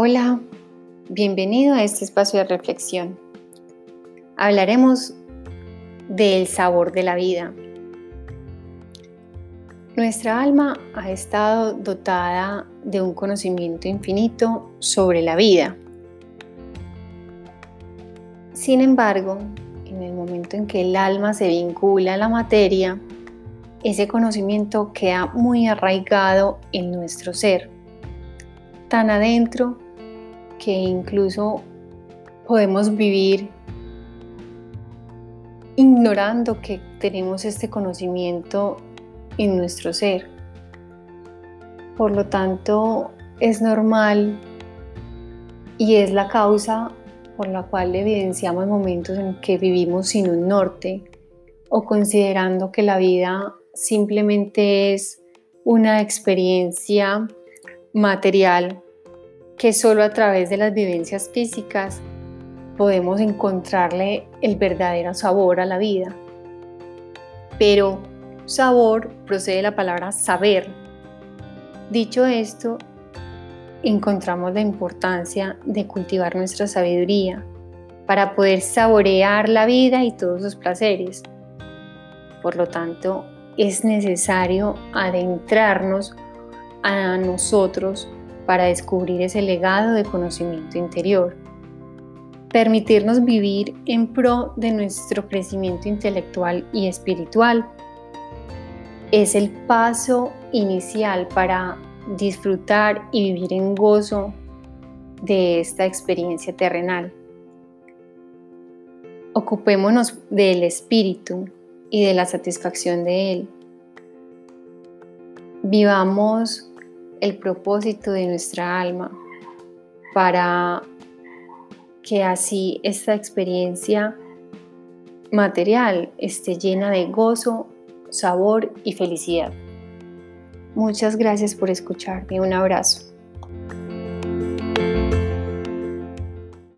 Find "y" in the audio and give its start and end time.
45.78-45.96, 80.04-80.12, 96.72-96.88, 103.12-103.34, 111.90-112.02, 128.84-128.94